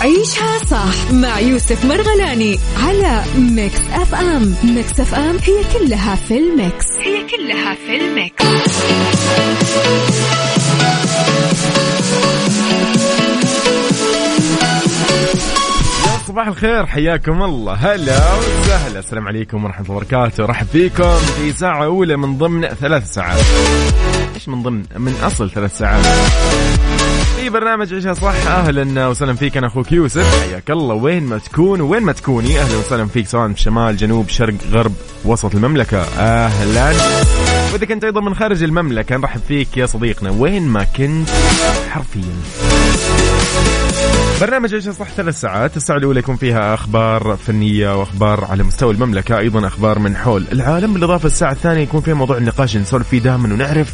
[0.00, 4.54] عيشها صح مع يوسف مرغلاني على Mix FM.
[4.64, 6.86] Mix FM هي كلها في الميكس.
[7.00, 8.44] هي كلها في الميكس.
[16.28, 17.72] صباح الخير حياكم الله.
[17.72, 18.98] هلا وسهلا.
[18.98, 20.44] السلام عليكم ورحمة الله وبركاته.
[20.44, 23.44] رحب فيكم في ساعة أولى من ضمن ثلاث ساعات.
[24.34, 26.06] إيش من ضمن؟ من أصل ثلاث ساعات.
[27.46, 29.56] في برنامج عيشها صح أهلا وسهلا فيك.
[29.56, 30.40] أنا أخوك يوسف.
[30.40, 30.94] حياك الله.
[30.94, 34.92] وين ما تكون وين ما تكوني أهلا وسهلا فيك سواء في شمال جنوب شرق غرب
[35.24, 36.02] وسط المملكة.
[36.18, 36.92] أهلا.
[37.72, 39.16] واذا كنت أيضا من خارج المملكة.
[39.16, 40.30] نرحب فيك يا صديقنا.
[40.30, 41.28] وين ما كنت
[41.90, 42.36] حرفيا.
[44.40, 45.76] برنامج عيشها صح ثلاث ساعات.
[45.76, 49.38] الساعة الأولى يكون فيها أخبار فنية وأخبار على مستوى المملكة.
[49.38, 50.94] أيضا أخبار من حول العالم.
[50.94, 53.92] بالإضافة الساعة الثانية يكون فيها موضوع النقاش نسولف فيه دائما ونعرف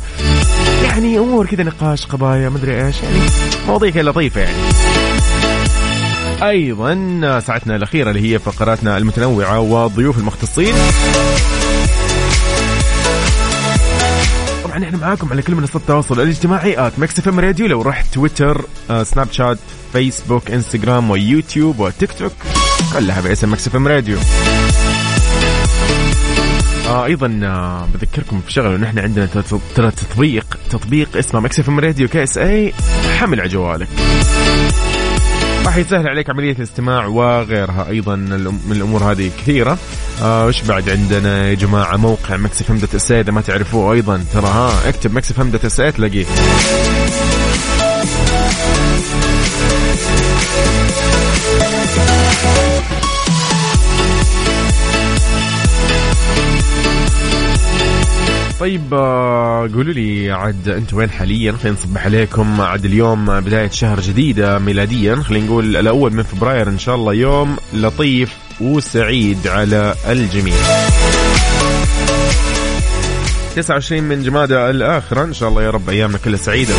[0.92, 3.18] يعني أمور كذا نقاش قضايا مدري إيش يعني
[3.66, 4.56] مواضيع كذا لطيفة يعني.
[6.42, 10.74] أيضا ساعتنا الأخيرة اللي هي فقراتنا المتنوعة والضيوف المختصين.
[14.64, 17.66] طبعا إحنا معاكم على كل منصات التواصل الاجتماعي at Mix FM Radio.
[17.66, 19.58] لو رحت تويتر آه، سناب شات
[19.92, 22.32] فيسبوك إنستغرام ويوتيوب وتيك توك
[22.92, 24.18] كلها باسم Mix FM Radio.
[26.88, 29.26] آه أيضا آه بذكركم في شغله نحن عندنا
[29.76, 32.72] ترى تطبيق تطبيق اسمه Mix FM Radio KSA
[33.18, 33.88] حمل على جوالك.
[35.66, 39.78] راح يسهل عليك عملية الاستماع وغيرها أيضا من الأمور هذه كثيرة.
[40.22, 44.24] آه وش بعد عندنا يا جماعة؟ موقع Mix FM dot SA إذا ما تعرفوه أيضا
[44.32, 46.24] ترى ها اكتب Mix FM dot SA تلاقيه.
[58.62, 62.60] طيب آه، قولوا لي عاد أنتم وين حاليا؟ خلينا نصبح عليكم.
[62.60, 65.16] عاد اليوم بداية شهر جديدة ميلاديا.
[65.16, 67.14] خلينا نقول الأول من فبراير إن شاء الله.
[67.14, 70.54] يوم لطيف وسعيد على الجميع.
[73.56, 75.24] 29 من جمادى الآخرة.
[75.24, 76.74] إن شاء الله يا رب أيامنا كلها سعيدة.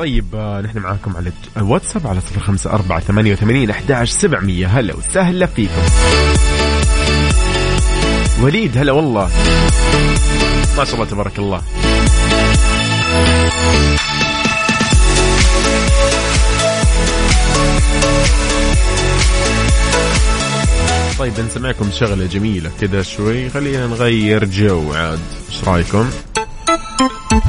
[0.00, 4.66] طيب آه، نحن معاكم على الواتساب على صفر خمسة أربعة ثمانية وثمانين أحد سبعمية.
[4.66, 5.82] هلا وسهلا فيكم.
[8.42, 9.30] وليد هلا والله.
[10.76, 11.62] ما شاء الله تبارك الله.
[21.18, 23.50] طيب نسمعكم شغلة جميلة كذا شوي.
[23.50, 25.20] خلينا نغير جو عاد.
[25.50, 26.10] إيش رأيكم؟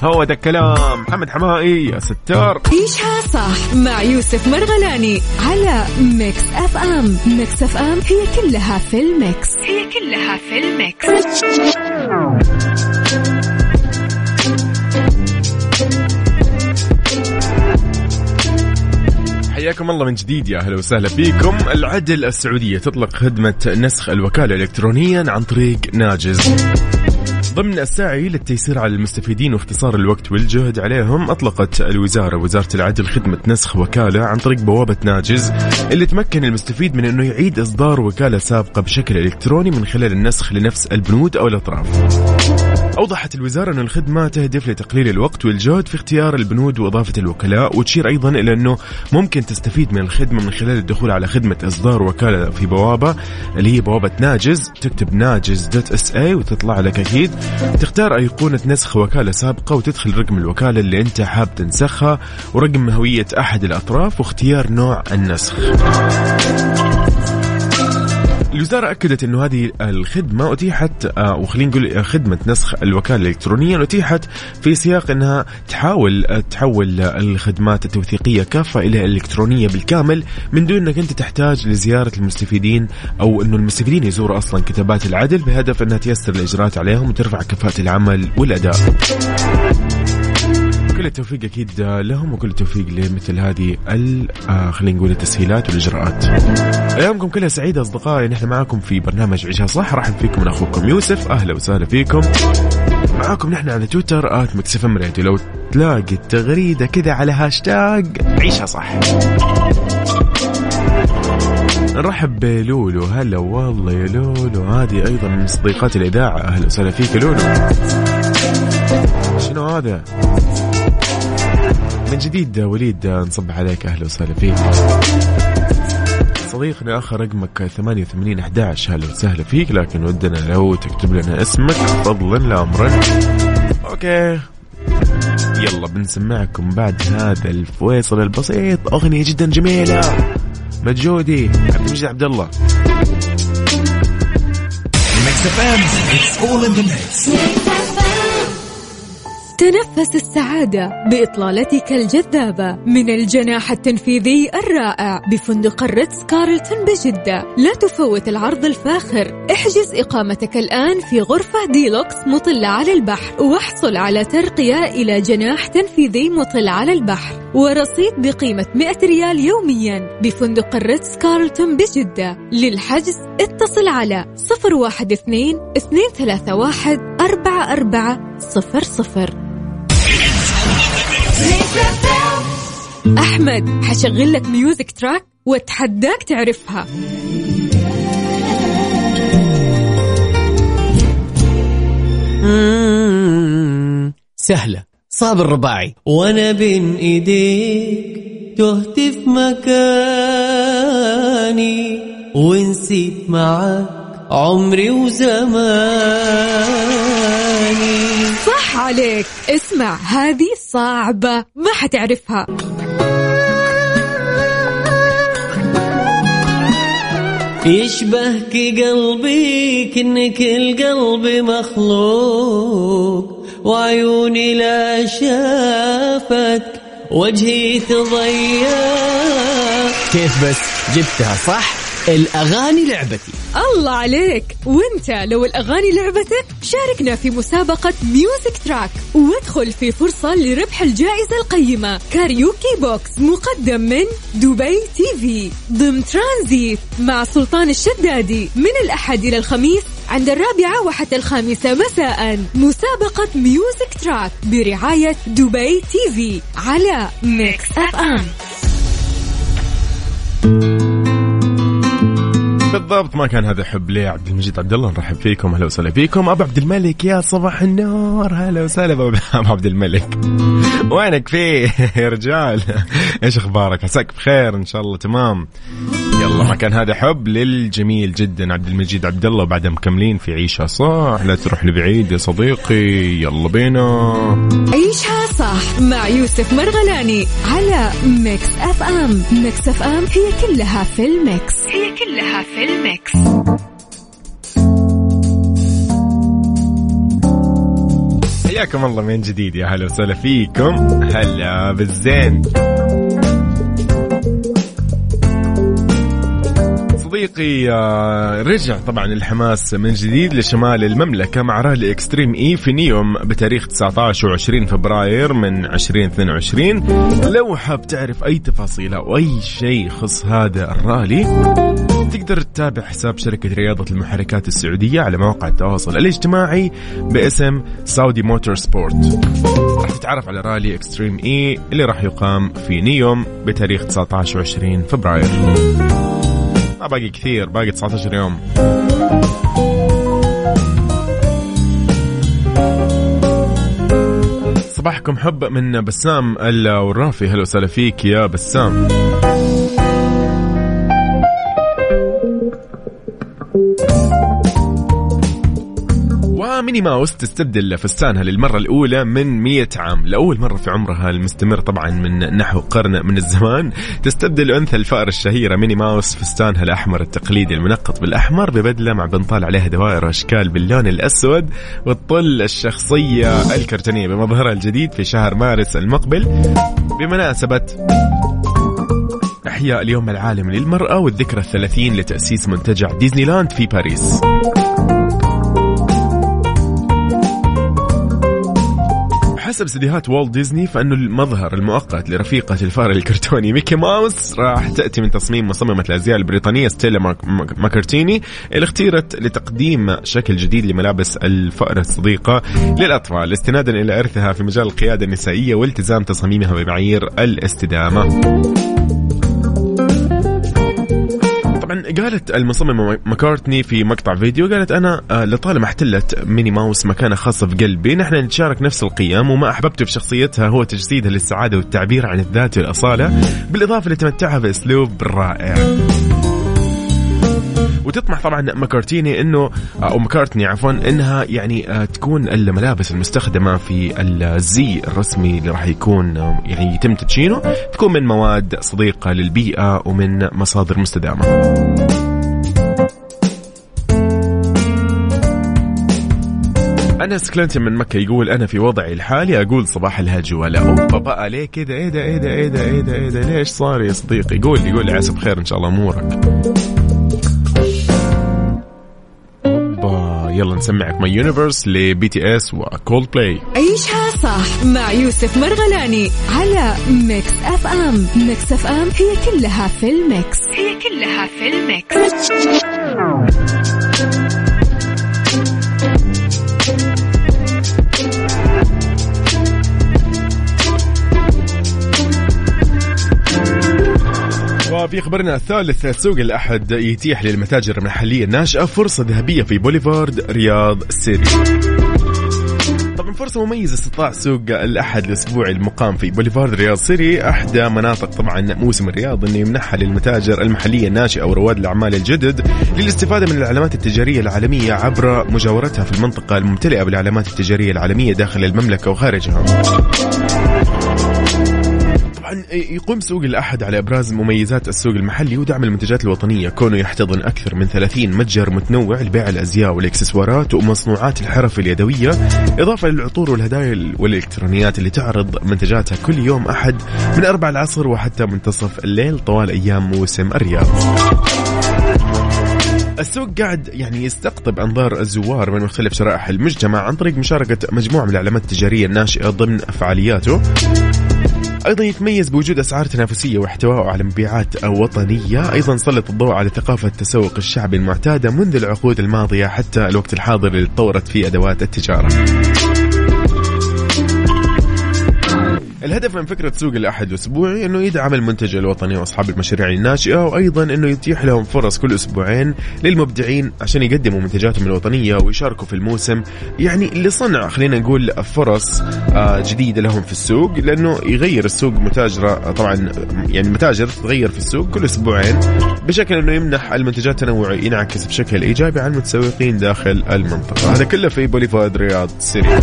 [0.03, 1.01] هو ده الكلام.
[1.01, 2.61] محمد حمائي يا ستار.
[2.71, 7.17] عيشها صح مع يوسف مرغلاني على Mix FM.
[7.27, 9.49] Mix FM هي كلها في ال mix.
[9.57, 11.41] هي كلها في ال mix.
[19.53, 21.57] حياكم الله من جديد يا أهلا وسهلا فيكم.
[21.73, 26.55] العدل السعودية تطلق خدمة نسخ الوكالة الكترونيا عن طريق ناجز.
[27.53, 33.75] ضمن السعي للتيسير على المستفيدين واختصار الوقت والجهد عليهم أطلقت الوزارة وزارة العدل خدمة نسخ
[33.75, 35.51] وكالة عن طريق بوابة ناجز
[35.91, 40.85] اللي تمكن المستفيد من أنه يعيد إصدار وكالة سابقة بشكل إلكتروني من خلال النسخ لنفس
[40.85, 41.87] البنود أو الأطراف.
[42.97, 48.29] أوضحت الوزارة أن الخدمة تهدف لتقليل الوقت والجهد في اختيار البنود وإضافة الوكلاء وتشير أيضا
[48.29, 48.77] إلى أنه
[49.11, 53.15] ممكن تستفيد من الخدمة من خلال الدخول على خدمة إصدار وكالة في بوابة
[53.57, 57.31] اللي هي بوابة ناجز تكتب ناجز دوت اس اي وتطلع لك أكيد.
[57.81, 62.19] تختار أيقونة نسخ وكالة سابقة وتدخل رقم الوكالة اللي أنت حاب تنسخها
[62.53, 65.55] ورقم هوية أحد الأطراف واختيار نوع النسخ.
[68.61, 74.25] الوزارة أكدت أنه هذه الخدمة أتيحت آه، وخلينا نقول خدمة نسخ الوكالة الإلكترونية أتيحت
[74.61, 80.23] في سياق أنها تحاول آه، تحول الخدمات التوثيقية كافة إلى إلكترونية بالكامل
[80.53, 82.87] من دون أنك أنت تحتاج لزيارة المستفيدين
[83.21, 88.29] أو أنه المستفيدين يزوروا أصلا كتابات العدل بهدف أنها تيسر الإجراءات عليهم وترفع كفاءة العمل
[88.37, 88.75] والأداء.
[91.01, 93.77] كل التوفيق أكيد لهم وكل التوفيق لمثل هذه
[94.49, 96.25] آه، خلينا نقول التسهيلات والإجراءات.
[96.95, 99.93] أيامكم كلها سعيدة أصدقائي نحن معاكم في برنامج عيشها صح.
[99.93, 101.31] رحب فيكم أخوكم يوسف.
[101.31, 102.21] أهلا وسهلا فيكم.
[103.19, 105.23] معاكم نحن على تويتر at Mix FM Radio.
[105.23, 105.37] لو
[105.71, 108.95] تلاقي التغريدة كذا على هاشتاج عيشها صح.
[111.95, 113.03] نرحب بلولو.
[113.03, 114.63] هلا والله يا لولو.
[114.63, 116.37] هذه أيضا من صديقات الإذاعة.
[116.37, 117.39] أهلا وسهلا فيك لولو.
[119.39, 120.03] شنو هذا؟
[122.11, 124.55] من جديد وليد نصبح عليك أهلا وسهلا فيك.
[126.51, 132.37] صديقنا آخر رقمك 88 11 أهلا وسهلا فيك لكن ودنا لو تكتب لنا اسمك فضلا
[132.37, 132.91] لا امرا
[133.89, 134.39] أوكي.
[135.57, 138.93] يلا بنسمعكم بعد هذا الفويصل البسيط.
[138.93, 140.01] أغنية جدا جميلة.
[140.83, 142.49] مجودي عبد المجيد عبد الله
[145.25, 145.79] Mix FM
[146.15, 147.29] it's all in the mix
[149.61, 157.55] تنفس السعادة بإطلالتك الجذابة من الجناح التنفيذي الرائع بفندق الريتز كارلتون بجدة.
[157.57, 159.45] لا تفوت العرض الفاخر.
[159.51, 166.29] احجز إقامتك الآن في غرفة ديلوكس مطلة على البحر واحصل على ترقية إلى جناح تنفيذي
[166.29, 167.51] مطل على البحر.
[167.55, 172.37] ورصيد بقيمة 100 ريال يوميا بفندق الريتز كارلتون بجدة.
[172.51, 174.25] للحجز اتصل على
[174.65, 175.59] 012
[175.91, 179.40] 231 4400
[183.17, 186.87] أحمد حشغل لك ميوزك تراك واتحداك تعرفها
[194.35, 194.83] سهلة.
[195.09, 195.95] صاب الرباعي.
[196.05, 198.17] وأنا بين إيديك
[198.57, 199.71] تهت في مكاني
[202.35, 204.00] ونسيت معاك
[204.31, 205.51] عمري وزماني.
[208.45, 209.25] صح عليك.
[209.49, 211.45] اسمع هذه صعبة.
[211.55, 212.47] ما حتعرفها.
[217.65, 223.45] يشبهك قلبي كنك القلب مخلوق.
[223.63, 226.63] وعيوني لا شافت
[227.11, 228.69] وجهي تضيع
[230.11, 230.57] كيف بس
[230.95, 233.31] جبتها صح؟ الأغاني لعبتي.
[233.55, 234.43] الله عليك.
[234.65, 241.99] وانت لو الأغاني لعبتك شاركنا في مسابقة Music Track وادخل في فرصة لربح الجائزة القيمة.
[242.13, 244.05] karaoke box مقدم من
[244.35, 245.51] دبي TV.
[245.71, 248.49] ضمن ترانزيت مع سلطان الشدادي.
[248.55, 252.39] من الأحد إلى الخميس عند الرابعة وحتى الخامسة مساء.
[252.55, 256.41] مسابقة Music Track برعاية دبي TV.
[256.55, 258.25] على Mix FM
[262.71, 265.53] بالضبط ما كان هذا حب ليه عبد المجيد عبد الله نرحب فيكم.
[265.53, 266.29] أهلا وسهلا فيكم.
[266.29, 268.33] أبو عبد الملك يا صباح النور.
[268.33, 268.93] هلا وسهلا
[269.33, 270.17] أبو عبد الملك.
[270.91, 271.71] وينك فيه؟
[272.01, 272.61] يا رجال.
[273.23, 274.97] إيش أخبارك؟ عساك بخير إن شاء الله.
[274.97, 275.47] تمام.
[276.21, 276.43] يلا.
[276.43, 281.19] ما كان هذا حب للجميل جدا عبد المجيد عبد الله وبعدها مكملين في عيشها صح؟
[281.25, 283.21] لا تروح لبعيد يا صديقي.
[283.21, 284.11] يلا بينا.
[284.73, 287.91] عيشها صح مع يوسف مرغلاني على
[288.23, 289.23] Mix FM.
[289.43, 291.55] Mix FM هي كلها في ال mix.
[291.67, 293.11] هي كلها في ال mix.
[298.47, 300.75] حياكم الله من جديد يا هلا وسهلا فيكم.
[301.03, 302.41] هلا بالزين.
[307.11, 313.13] صديقي آه، رجع طبعا الحماس من جديد لشمال المملكة مع رالي Extreme E في نيوم
[313.13, 316.83] بتاريخ 19 و20 فبراير من 2022
[317.33, 321.23] لو حاب تعرف أي تفاصيل أو أي شيء يخص هذا الرالي
[322.13, 329.19] تقدر تتابع حساب شركة رياضة المحركات السعودية على مواقع التواصل الاجتماعي باسم Saudi Motorsport
[329.81, 336.30] راح تتعرف على رالي Extreme E اللي راح يقام في نيوم بتاريخ 19 و20 فبراير.
[336.81, 338.39] ما باقي كثير باقي 19 يوم.
[344.61, 348.87] صباحكم حب من بسام الورافي هلا وسهلا فيك يا بسام.
[356.61, 360.07] ميني ماوس تستبدل فستانها للمرة الأولى من مية عام.
[360.07, 363.71] لأول مرة في عمرها المستمر طبعا من نحو قرن من الزمان
[364.03, 369.67] تستبدل أنثى الفأر الشهيرة ميني ماوس فستانها الأحمر التقليدي المنقط بالأحمر ببدلة مع بنطال عليها
[369.67, 371.49] دوائر وأشكال باللون الأسود
[371.85, 376.45] وتطل الشخصية الكرتونية بمظهرها الجديد في شهر مارس المقبل.
[376.99, 377.61] بمناسبة
[379.47, 384.21] إحياء اليوم العالمي للمرأة والذكرى الثلاثين لتأسيس منتجع ديزني لاند في باريس.
[389.61, 395.11] حسب استديوهات والت ديزني فإنه المظهر المؤقت لرفيقة الفار الكرتوني ميكي ماوس راح تأتي من
[395.11, 397.15] تصميم مصممة الأزياء البريطانية ستيلا
[397.57, 398.21] ماكرتيني
[398.53, 402.41] اللي اختيرت لتقديم شكل جديد لملابس الفأر الصديقة
[402.79, 408.70] للأطفال استنادا إلى إرثها في مجال القيادة النسائية والتزام تصاميمها بمعايير الاستدامة.
[411.91, 417.47] قالت المصممة ماكارتني في مقطع فيديو قالت أنا آه، لطالما احتلت ميني ماوس مكانة خاصة
[417.47, 422.19] في قلبي نحن نتشارك نفس القيم وما أحببته في شخصيتها هو تجسيدها للسعادة والتعبير عن
[422.19, 425.55] الذات والأصالة بالإضافة لتمتعها بأسلوب رائع.
[427.85, 429.49] وتطمح طبعا ماكارتيني إنه
[429.83, 436.75] أو مكارتني عفوا إنها يعني تكون الملابس المستخدمة في الزي الرسمي اللي راح يكون يعني
[436.75, 437.41] يتم تدشينه
[437.73, 441.25] تكون من مواد صديقة للبيئة ومن مصادر مستدامة.
[447.01, 450.97] أنس كلينتون من مكة يقول أنا في وضعي الحالي أقول صباح الهج ولا أوبا.
[450.97, 453.93] بقى ليه كذا؟ إيه ده؟ إيه ده؟ إيه ده؟ إيه ده؟ ده؟ ليش صار يا
[453.93, 456.19] صديقي؟ يقول يقول لي عسى بخير إن شاء الله أمورك.
[459.83, 466.75] اوبا يلا نسمعك My Universe ل BTS وكولد بلاي عيشها صح مع يوسف مرغلاني على
[466.89, 470.39] Mix FM Mix FM هي كلها في ال mix.
[470.49, 472.31] هي كلها في ال mix.
[484.83, 491.43] وفي خبرنا الثالث سوق الأحد يتيح للمتاجر المحلية الناشئة فرصة ذهبية في Boulevard Riyadh City.
[492.97, 498.41] طبعا فرصة مميزة استطاع سوق الأحد الأسبوعي المقام في بوليفارد رياض سيري أحدى مناطق طبعا
[498.41, 502.47] موسم الرياض أنه يمنحها للمتاجر المحلية الناشئة ورواد الأعمال الجدد
[502.77, 508.91] للاستفادة من العلامات التجارية العالمية عبر مجاورتها في المنطقة الممتلئة بالعلامات التجارية العالمية داخل المملكة
[508.91, 509.43] وخارجها.
[512.31, 516.49] طبعا يقوم سوق الأحد على إبراز مميزات السوق المحلي ودعم المنتجات الوطنية.
[516.49, 522.09] كونه يحتضن أكثر من 30 متجر متنوع لبيع الأزياء والإكسسوارات ومصنوعات الحرف اليدوية.
[522.59, 526.75] إضافة للعطور والهدايا والإلكترونيات اللي تعرض منتجاتها كل يوم أحد
[527.17, 530.67] من 4 العصر وحتى منتصف الليل طوال أيام موسم الرياض.
[532.99, 538.11] السوق قاعد يعني يستقطب أنظار الزوار من مختلف شرائح المجتمع عن طريق مشاركة مجموعة من
[538.11, 540.41] العلامات التجارية الناشئة ضمن فعالياته.
[541.67, 545.53] أيضا يتميز بوجود أسعار تنافسية واحتوائه على مبيعات وطنية.
[545.53, 550.67] أيضا سلط الضوء على ثقافة التسوق الشعبي المعتادة منذ العقود الماضية حتى الوقت الحاضر اللي
[550.67, 552.09] تطورت فيه أدوات التجارة.
[555.83, 560.87] الهدف من فكرة سوق الأحد الأسبوعي أنه يدعم المنتج الوطني وأصحاب المشاريع الناشئة وأيضا أنه
[560.87, 566.23] يتيح لهم فرص كل أسبوعين للمبدعين عشان يقدموا منتجاتهم الوطنية ويشاركوا في الموسم.
[566.59, 572.91] يعني لصنع خلينا نقول فرص آه، جديدة لهم في السوق لأنه يغير السوق متاجرة طبعا
[573.29, 575.39] يعني متاجر تتغير في السوق كل أسبوعين
[575.87, 580.73] بشكل أنه يمنح المنتجات تنوع ينعكس بشكل إيجابي على المتسوقين داخل المنطقة.
[580.73, 582.59] هذا كله في بوليفارد رياض سيري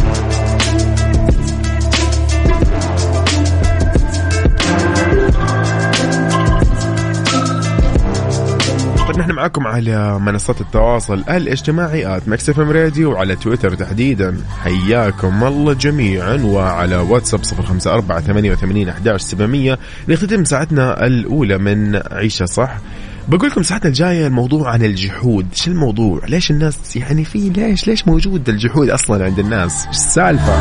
[9.18, 14.36] نحن معكم على منصات التواصل الاجتماعي at Mix FM Radio وعلى تويتر تحديدا.
[14.60, 19.78] حياكم الله جميعا وعلى واتساب صفر خمسة أربعة ثمانية وثمانين أحداش سبعمية.
[20.08, 22.78] لختتم ساعتنا الأولى من عيشها صح؟
[23.28, 25.46] بقول لكم ساعتنا الجاية الموضوع عن الجحود.
[25.54, 30.52] شو الموضوع؟ ليش الناس يعني في ليش ليش موجود الجحود أصلا عند الناس؟ إيش السالفة؟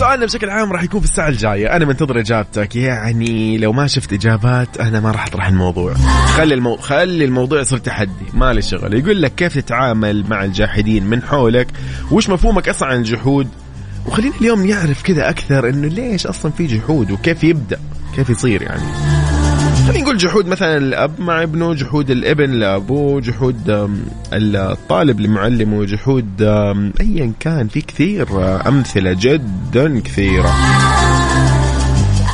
[0.00, 1.76] سؤالنا بشكل عام راح يكون في الساعة الجاية.
[1.76, 2.76] أنا منتظر إجابتك.
[2.76, 5.94] يعني لو ما شفت إجابات أنا ما راح أطرح الموضوع.
[6.36, 6.76] خلي المو...
[6.76, 8.26] خلي الموضوع يصير تحدي.
[8.34, 8.94] ما لي شغل.
[8.94, 11.66] يقول لك كيف تتعامل مع الجاحدين من حولك؟
[12.10, 13.48] وش مفهومك أصلا عن الجحود؟
[14.06, 17.80] وخلينا اليوم نعرف كذا أكثر إنه ليش أصلا في جحود؟ وكيف يبدأ؟
[18.16, 18.82] كيف يصير يعني؟
[20.20, 23.90] جحود مثلا الأب مع ابنه جحود الابن لأبوه جحود
[24.32, 26.42] الطالب لمعلمه جحود
[27.00, 28.28] ايا كان في كثير
[28.68, 30.54] أمثلة جدا كثيرة.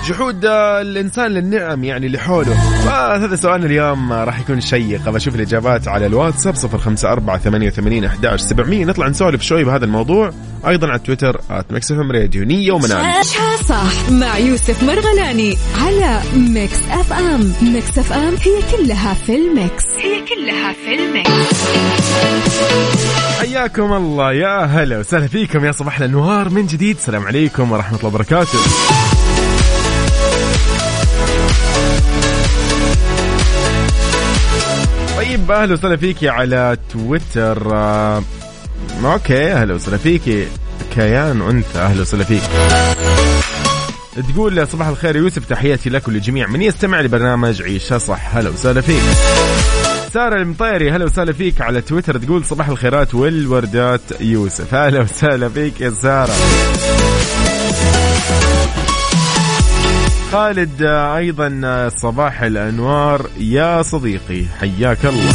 [0.08, 5.08] جحود الإنسان للنعم يعني اللي حوله فهذا سؤالنا اليوم راح يكون شيق.
[5.08, 10.32] ابى أشوف الإجابات على الواتساب 054 88 11 700 نطلع نسولف شوي بهذا الموضوع.
[10.66, 12.45] أيضا على تويتر FM Radio.
[12.44, 13.25] نية ومنال
[13.68, 14.10] صح.
[14.10, 17.52] مع يوسف مرغلاني على Mix FM.
[17.62, 19.85] Mix FM هي كلها في ال mix.
[19.98, 21.64] هي كلها في ال mix.
[23.40, 24.32] حياكم الله.
[24.32, 25.64] يا هلا وسهلا فيكم.
[25.64, 26.96] يا صباح الأنوار من جديد.
[26.96, 28.58] السلام عليكم ورحمة الله وبركاته.
[35.37, 37.75] طيب أهلا وسهلا فيكي على تويتر.
[37.75, 38.23] آه،
[39.05, 40.47] أوكي أهلا وسهلا فيكي.
[40.95, 42.43] كيان أنثى أهلا وسهلا فيك.
[44.35, 49.02] تقول صباح الخير يوسف تحياتي لك ولجميع من يستمع لبرنامج عيشها صح؟ هلا وسهلا فيك.
[50.14, 52.19] سارة المطيري هلا وسهلا فيك على تويتر.
[52.19, 54.75] تقول صباح الخيرات والوردات يوسف.
[54.75, 56.33] هلا وسهلا فيك يا سارة.
[60.33, 60.83] خالد
[61.16, 63.26] أيضا صباح الأنوار.
[63.38, 65.33] يا صديقي حياك الله.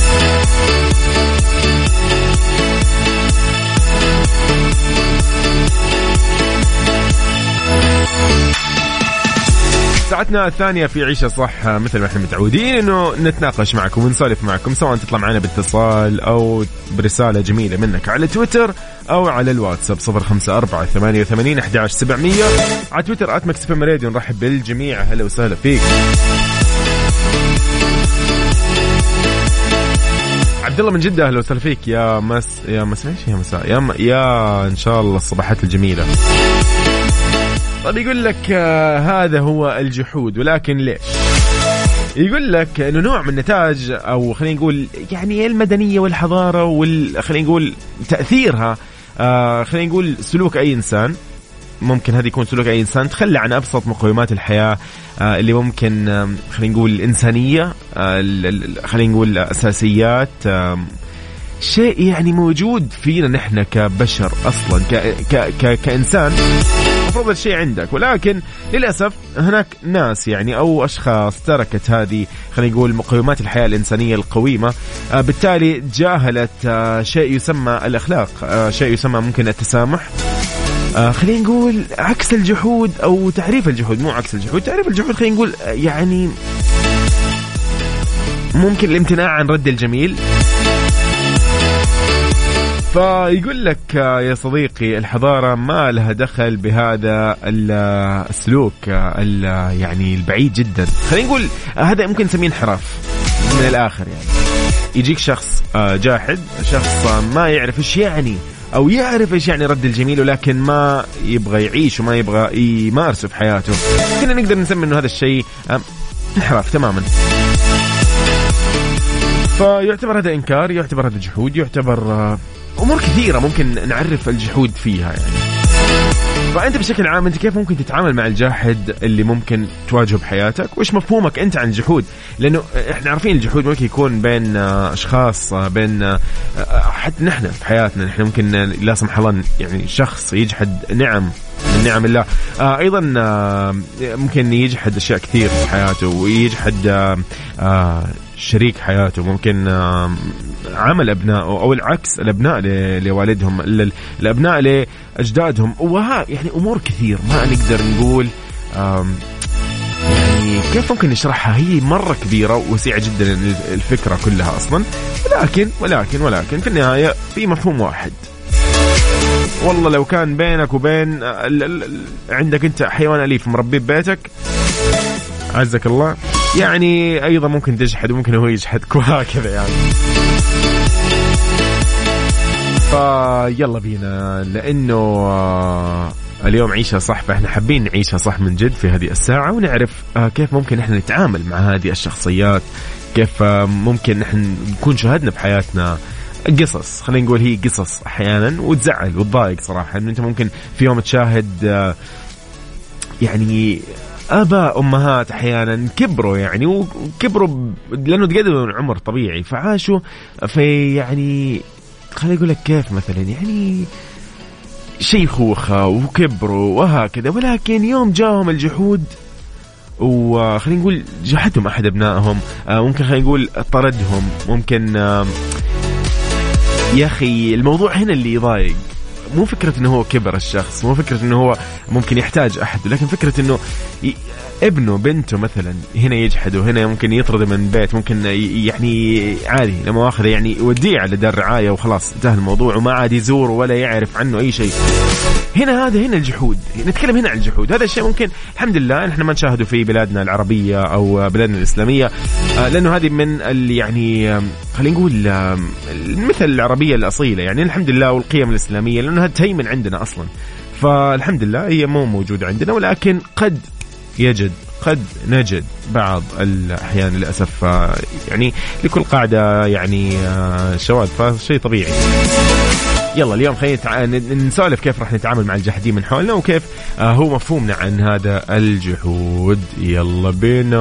[10.12, 14.96] ساعتنا الثانية في عيشة صح مثل ما إحنا متعودين إنه نتناقش معكم ونسولف معكم سواء
[14.96, 16.66] تطلع معنا باتصال أو
[16.98, 18.74] برسالة جميلة منك على تويتر
[19.10, 22.44] أو على الواتساب 054 88 11 700
[22.92, 24.10] على تويتر at Mix Radio.
[24.10, 25.02] نرحب بالجميع.
[25.02, 25.82] هلا وسهلا فيك.
[30.64, 31.88] عبد الله من جدة أهلا وسهلا فيك.
[31.88, 33.94] يا مس يا مس إيش يا مساء يا م...
[34.00, 36.06] يا إن شاء الله الصباحات الجميلة.
[37.84, 41.02] طيب يقول لك آه هذا هو الجحود ولكن ليش؟
[42.16, 47.74] يقول لك إنه نوع من نتاج أو خلينا نقول يعني المدنية والحضارة وال خلينا نقول
[48.10, 48.78] تأثيرها
[49.20, 51.16] آه خلينا نقول سلوك أي إنسان
[51.82, 54.78] ممكن هذا يكون سلوك أي إنسان تخلى عن أبسط مقومات الحياة
[55.22, 58.22] آه اللي ممكن آه خلينا نقول الانسانيه آه
[58.86, 60.80] خلينا نقول أساسيات آه
[61.62, 64.96] شيء يعني موجود فينا نحن كبشر أصلا ك
[65.32, 66.32] ك ك كإنسان
[67.12, 68.42] المفروض الشيء عندك ولكن
[68.74, 74.74] للأسف هناك ناس يعني أو أشخاص تركت هذه خلينا نقول مقومات الحياة الإنسانية القويمة
[75.14, 80.10] آه بالتالي جاهلت آه شيء يسمى الأخلاق آه شيء يسمى ممكن التسامح.
[80.96, 86.30] خلينا نقول عكس الجحود أو تعريف الجحود مو عكس الجحود تعريف الجحود خلينا نقول يعني
[88.56, 90.16] ممكن الامتناع عن رد الجميل.
[92.94, 97.38] فيقول لك يا صديقي الحضارة ما لها دخل بهذا
[98.30, 100.86] السلوك يعني البعيد جدا.
[101.10, 102.98] خلينا نقول هذا ممكن نسميه انحراف
[103.60, 104.24] من الآخر يعني.
[104.96, 106.40] يجيك شخص جاحد
[106.72, 107.06] شخص
[107.36, 108.36] ما يعرف إيش يعني
[108.76, 112.58] أو يعرف إيش يعني رد الجميل ولكن ما يبغى يعيش وما يبغى
[112.88, 113.74] يمارسه في حياته.
[114.22, 115.46] كنا نقدر نسمي إنه هذا الشيء
[116.38, 117.02] انحراف تماما.
[119.58, 122.38] فيعتبر هذا إنكار يعتبر هذا جحود يعتبر
[122.82, 125.52] أمور كثيرة ممكن نعرف الجحود فيها يعني.
[126.54, 131.40] فأنت بشكل عام أنت كيف ممكن تتعامل مع الجاحد اللي ممكن تواجهه بحياتك؟ وإيش مفهومك
[131.40, 132.06] أنت عن الجحود؟
[132.40, 136.18] لأنه إحنا عارفين الجحود ممكن يكون بين أشخاص بين
[136.72, 141.30] حتى نحن في حياتنا نحن ممكن لا سمح الله يعني شخص يجحد نعم
[141.78, 142.26] من نعم الله.
[142.60, 146.88] آه أيضا آه ممكن يجحد أشياء كثير في حياته ويجحد
[147.60, 148.04] آه
[148.38, 149.68] شريك حياته ممكن
[150.76, 152.60] عمل ابنائه أو العكس الأبناء
[153.00, 153.62] لوالدهم
[154.20, 155.76] الأبناء لأجدادهم.
[155.80, 158.28] وها يعني أمور كثير ما نقدر نقول
[158.76, 163.38] يعني كيف ممكن نشرحها؟ هي مرة كبيرة ووسيعة جدا
[163.74, 164.84] الفكرة كلها أصلا.
[165.26, 168.12] ولكن ولكن ولكن في النهاية في مفهوم واحد.
[169.64, 171.24] والله لو كان بينك وبين
[172.30, 174.20] عندك أنت حيوان أليف مربيه ببيتك
[175.54, 176.16] عزك الله
[176.60, 179.72] يعني أيضا ممكن تجحد وممكن هو يجحدك وهكذا يعني.
[182.92, 186.14] فيلا بينا لأنه آه،
[186.46, 190.54] اليوم عيشها صح فاحنا حابين نعيشها صح من جد في هذه الساعة ونعرف آه، كيف
[190.54, 192.62] ممكن إحنا نتعامل مع هذه الشخصيات
[193.16, 195.98] كيف آه، ممكن نحن نكون شاهدنا بحياتنا.
[196.62, 201.96] قصص خلينا نقول هي قصص أحيانا وتزعل وتضايق صراحة إنه أنت ممكن في يوم تشاهد
[203.22, 203.82] يعني
[204.32, 210.00] اباء أمهات أحيانا كبروا يعني وكبروا لأنه تقدموا من عمر طبيعي فعاشوا
[210.48, 211.62] في يعني
[212.14, 213.84] خليني أقول لك كيف مثلا يعني
[215.00, 219.04] شيخوخة وكبروا وهكذا ولكن يوم جاهم الجحود
[220.00, 224.96] وخلينا نقول جحدهم أحد أبنائهم آه، ممكن خلينا نقول طردهم ممكن
[226.96, 228.76] يا أخي الموضوع هنا اللي يضايق.
[229.36, 231.58] مو فكرة إنه هو كبر الشخص مو فكرة إنه هو
[231.90, 233.60] ممكن يحتاج أحد لكن فكرة إنه
[234.64, 238.26] ابنه بنته مثلا هنا يجحده هنا ممكن يطرده من البيت ممكن
[238.66, 243.52] يعني عادي لما مؤاخذة يعني يوديه على دار رعاية وخلاص انتهى الموضوع وما عاد يزور
[243.52, 244.72] ولا يعرف عنه أي شيء.
[245.56, 247.74] هنا هذا هنا الجحود نتكلم هنا عن الجحود.
[247.74, 252.12] هذا الشيء ممكن الحمد لله نحن ما نشاهده في بلادنا العربية أو بلادنا الإسلامية
[252.58, 254.42] آه، لأنه هذه من يعني
[254.74, 255.28] خلينا نقول
[255.92, 260.26] المثل العربية الأصيلة يعني الحمد لله والقيم الإسلامية لانها تهيمن عندنا أصلا.
[260.82, 263.60] فالحمد لله هي مو موجودة عندنا ولكن قد
[264.22, 267.64] يجد قد نجد بعض الأحيان للأسف.
[267.64, 267.96] آه،
[268.28, 268.54] يعني
[268.84, 271.92] لكل قاعدة يعني آه، شواذ فشيء طبيعي.
[273.16, 276.64] يلا اليوم خلينا نسولف كيف راح نتعامل مع الجحدين من حولنا وكيف
[277.00, 279.60] آه، هو مفهومنا عن هذا الجحود.
[279.78, 280.80] يلا بينا.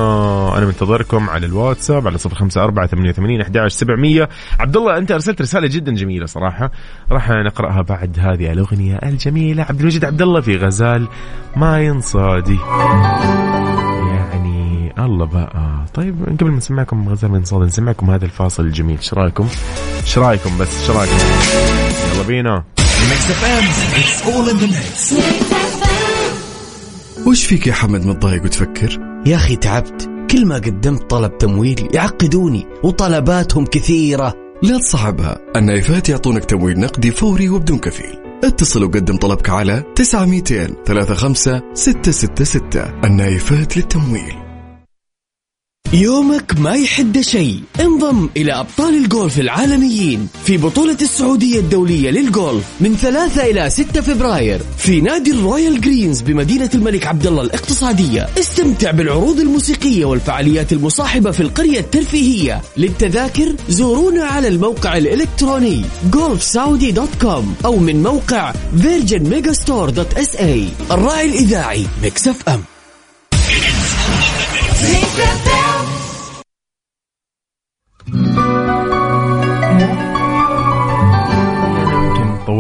[0.59, 4.29] أنا منتظركم على الواتساب على صفر خمسة أربعة ثمانية وثمانين أحد سبعمية.
[4.61, 6.71] عبد الله أنت أرسلت رسالة جدا جميلة صراحة.
[7.11, 9.63] راح نقرأها بعد هذه الأغنية الجميلة.
[9.63, 11.09] عبد المجيد عبد الله في غزال
[11.57, 12.59] ما ينصادي.
[14.11, 15.85] يعني الله بقى.
[15.95, 18.97] طيب قبل ما نسمعكم غزال ما ينصادي نسمعكم هذا الفاصل الجميل.
[18.97, 19.49] إيش رأيكم؟
[20.03, 21.17] إيش رأيكم بس؟ إيش رأيكم؟
[22.21, 22.65] يلا بينا.
[27.27, 30.11] وش فيك يا حمد متضايق وتفكر؟ يا أخي تعبت.
[30.31, 34.35] كل ما قدمت طلب تمويل يعقدوني وطلباتهم كثيرة.
[34.63, 35.39] لا تصعبها.
[35.57, 38.19] النايفات يعطونك تمويل نقدي فوري وبدون كفيل.
[38.45, 44.40] اتصل وقدم طلبك على 9200 35 666 النايفات للتمويل.
[45.93, 47.61] يومك ما يحد شيء.
[47.81, 54.61] انضم إلى أبطال الجولف العالميين في بطولة السعودية الدولية للجولف من 3 إلى 6 فبراير
[54.79, 58.29] في نادي ال Royal Greens بمدينة الملك عبدالله الاقتصادية.
[58.39, 67.77] استمتع بالعروض الموسيقية والفعاليات المصاحبة في القرية الترفيهية للتذاكر زورونا على الموقع الإلكتروني golfsaudi.com أو
[67.77, 70.45] من موقع virginmegastore.sa
[70.91, 72.63] الراعي الإذاعي مكسف أم.
[74.83, 75.50] يمكن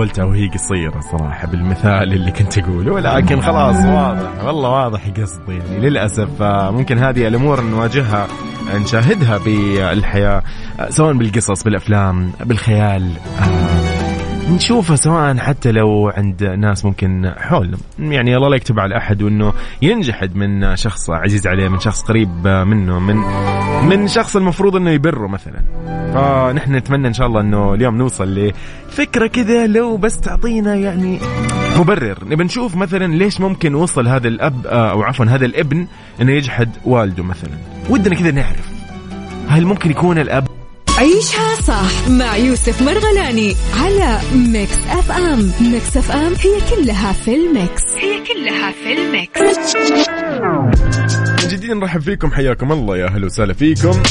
[0.00, 4.44] طولتها وهي قصيرة صراحة بالمثال اللي كنت أقوله ولكن خلاص واضح.
[4.44, 5.52] والله واضح قصدي.
[5.52, 8.26] يعني للأسف آه، ممكن هذه الأمور نواجهها
[8.74, 10.42] نشاهدها بالحياة
[10.80, 13.12] آه، سواء بالقصص بالأفلام بالخيال
[14.50, 19.52] نشوفها سواء حتى لو عند ناس ممكن حولنا يعني الله لا يكتب على أحد وأنه
[19.82, 23.16] ينجحد من شخص عزيز عليه من شخص قريب منه من
[23.88, 25.60] من شخص المفروض أنه يبره مثلا.
[26.14, 28.34] فنحن نتمنى إن شاء الله أنه اليوم نوصل
[28.88, 31.18] لفكرة كذا لو بس تعطينا يعني
[31.76, 32.18] مبرر.
[32.24, 35.86] نبي نشوف مثلا ليش ممكن وصل هذا الأب آه، أو عفوا هذا الابن
[36.20, 37.54] أنه يجحد والده مثلا.
[37.90, 38.70] ودنا كذا نعرف
[39.48, 40.59] هل ممكن يكون الأب
[41.00, 45.52] عيشها صح مع يوسف مرغلاني على Mix FM.
[45.60, 47.82] Mix FM هي كلها في ال mix.
[47.96, 49.40] هي كلها في ال mix.
[51.42, 54.02] من جديد نرحب فيكم حياكم الله يا أهلا وسهلا فيكم.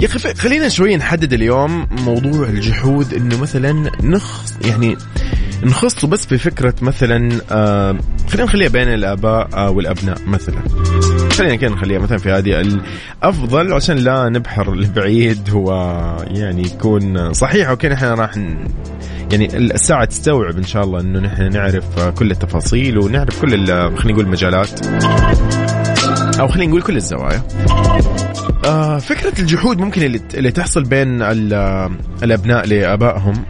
[0.00, 4.96] يا أخي خلينا شوي نحدد اليوم موضوع الجحود إنه مثلا نخ يعني
[5.62, 10.58] نخصه بس في فكره مثلا آه خلينا نخليها بين الآباء والأبناء مثلا.
[11.32, 17.88] خلينا كده نخليها مثلا في هذه الافضل عشان لا نبحر لبعيد ويعني يكون صحيح أوكي
[17.88, 18.36] نحن راح
[19.32, 24.24] يعني الساعة تستوعب إن شاء الله إنه نحن نعرف كل التفاصيل ونعرف كل خلينا نقول
[24.24, 24.86] المجالات.
[26.40, 27.42] أو خلينا نقول كل الزوايا.
[28.64, 31.22] آه فكرة الجحود ممكن اللي, اللي تحصل بين
[32.22, 33.44] الأبناء لآبائهم.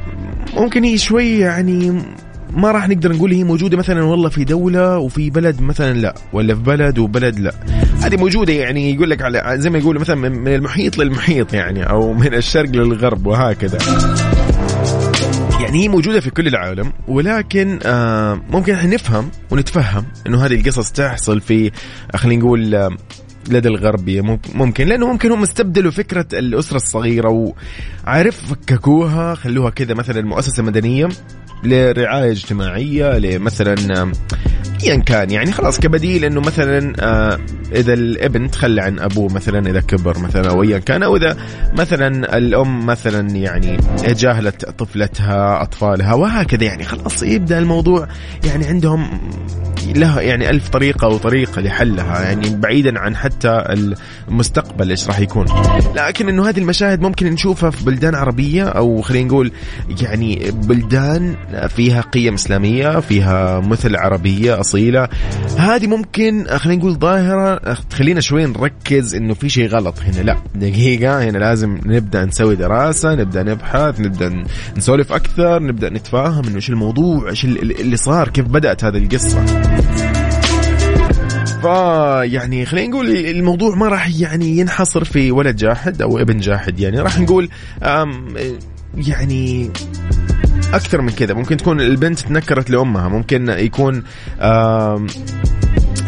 [0.57, 2.03] ممكن هي شوي يعني
[2.51, 6.55] ما راح نقدر نقول هي موجودة مثلا والله في دولة وفي بلد مثلا لا ولا
[6.55, 7.53] في بلد وبلد لا.
[8.01, 12.12] هذه موجودة يعني يقول لك على زي ما يقول مثلا من المحيط للمحيط يعني أو
[12.12, 13.79] من الشرق للغرب وهكذا.
[15.61, 20.92] يعني هي موجودة في كل العالم ولكن آه ممكن إحنا نفهم ونتفهم إنه هذه القصص
[20.92, 21.71] تحصل في
[22.14, 22.90] خلينا نقول آه
[23.51, 24.21] لدى الغربية
[24.55, 27.55] ممكن لأنه ممكن هم استبدلوا فكرة الأسرة الصغيرة
[28.07, 31.09] وعارف فككوها خلوها كذا مثلا مؤسسة مدنية
[31.65, 34.13] لرعاية اجتماعية لمثلا
[34.85, 37.39] ايا كان يعني خلاص كبديل إنه مثلا آه،
[37.73, 41.37] إذا الابن تخلى عن أبوه مثلا إذا كبر مثلا أو ايا كان أو إذا
[41.79, 43.77] مثلا الأم مثلا يعني
[44.09, 48.09] جاهلت طفلتها أطفالها وهكذا يعني خلاص يبدأ الموضوع
[48.45, 49.21] يعني عندهم
[49.95, 53.65] لها يعني ألف طريقة وطريقة لحلها يعني بعيدا عن حتى
[54.29, 55.47] المستقبل إيش راح يكون.
[55.97, 59.53] لكن إنه هذه المشاهد ممكن نشوفها في بلدان عربية أو خلينا نقول
[60.03, 61.37] يعني بلدان
[61.69, 65.09] فيها قيم إسلامية فيها مثل عربية أصيلة
[65.59, 70.23] هذه ممكن خلينا نقول ظاهرة تخلينا شوي نركز إنه في شيء غلط هنا.
[70.23, 74.45] لا دقيقة هنا لازم نبدأ نسوي دراسة نبدأ نبحث نبدأ
[74.77, 79.45] نسولف أكثر نبدأ نتفاهم إنه إيش الموضوع إيش اللي صار كيف بدأت هذه القصة.
[81.63, 86.81] فيعني خلينا نقول الموضوع ما راح يعني ينحصر في ولد جاحد أو ابن جاحد.
[86.81, 87.49] يعني راح نقول
[88.97, 89.71] يعني
[90.75, 91.35] أكثر من كذا.
[91.35, 93.09] ممكن تكون البنت تنكرت لأمها.
[93.09, 94.03] ممكن يكون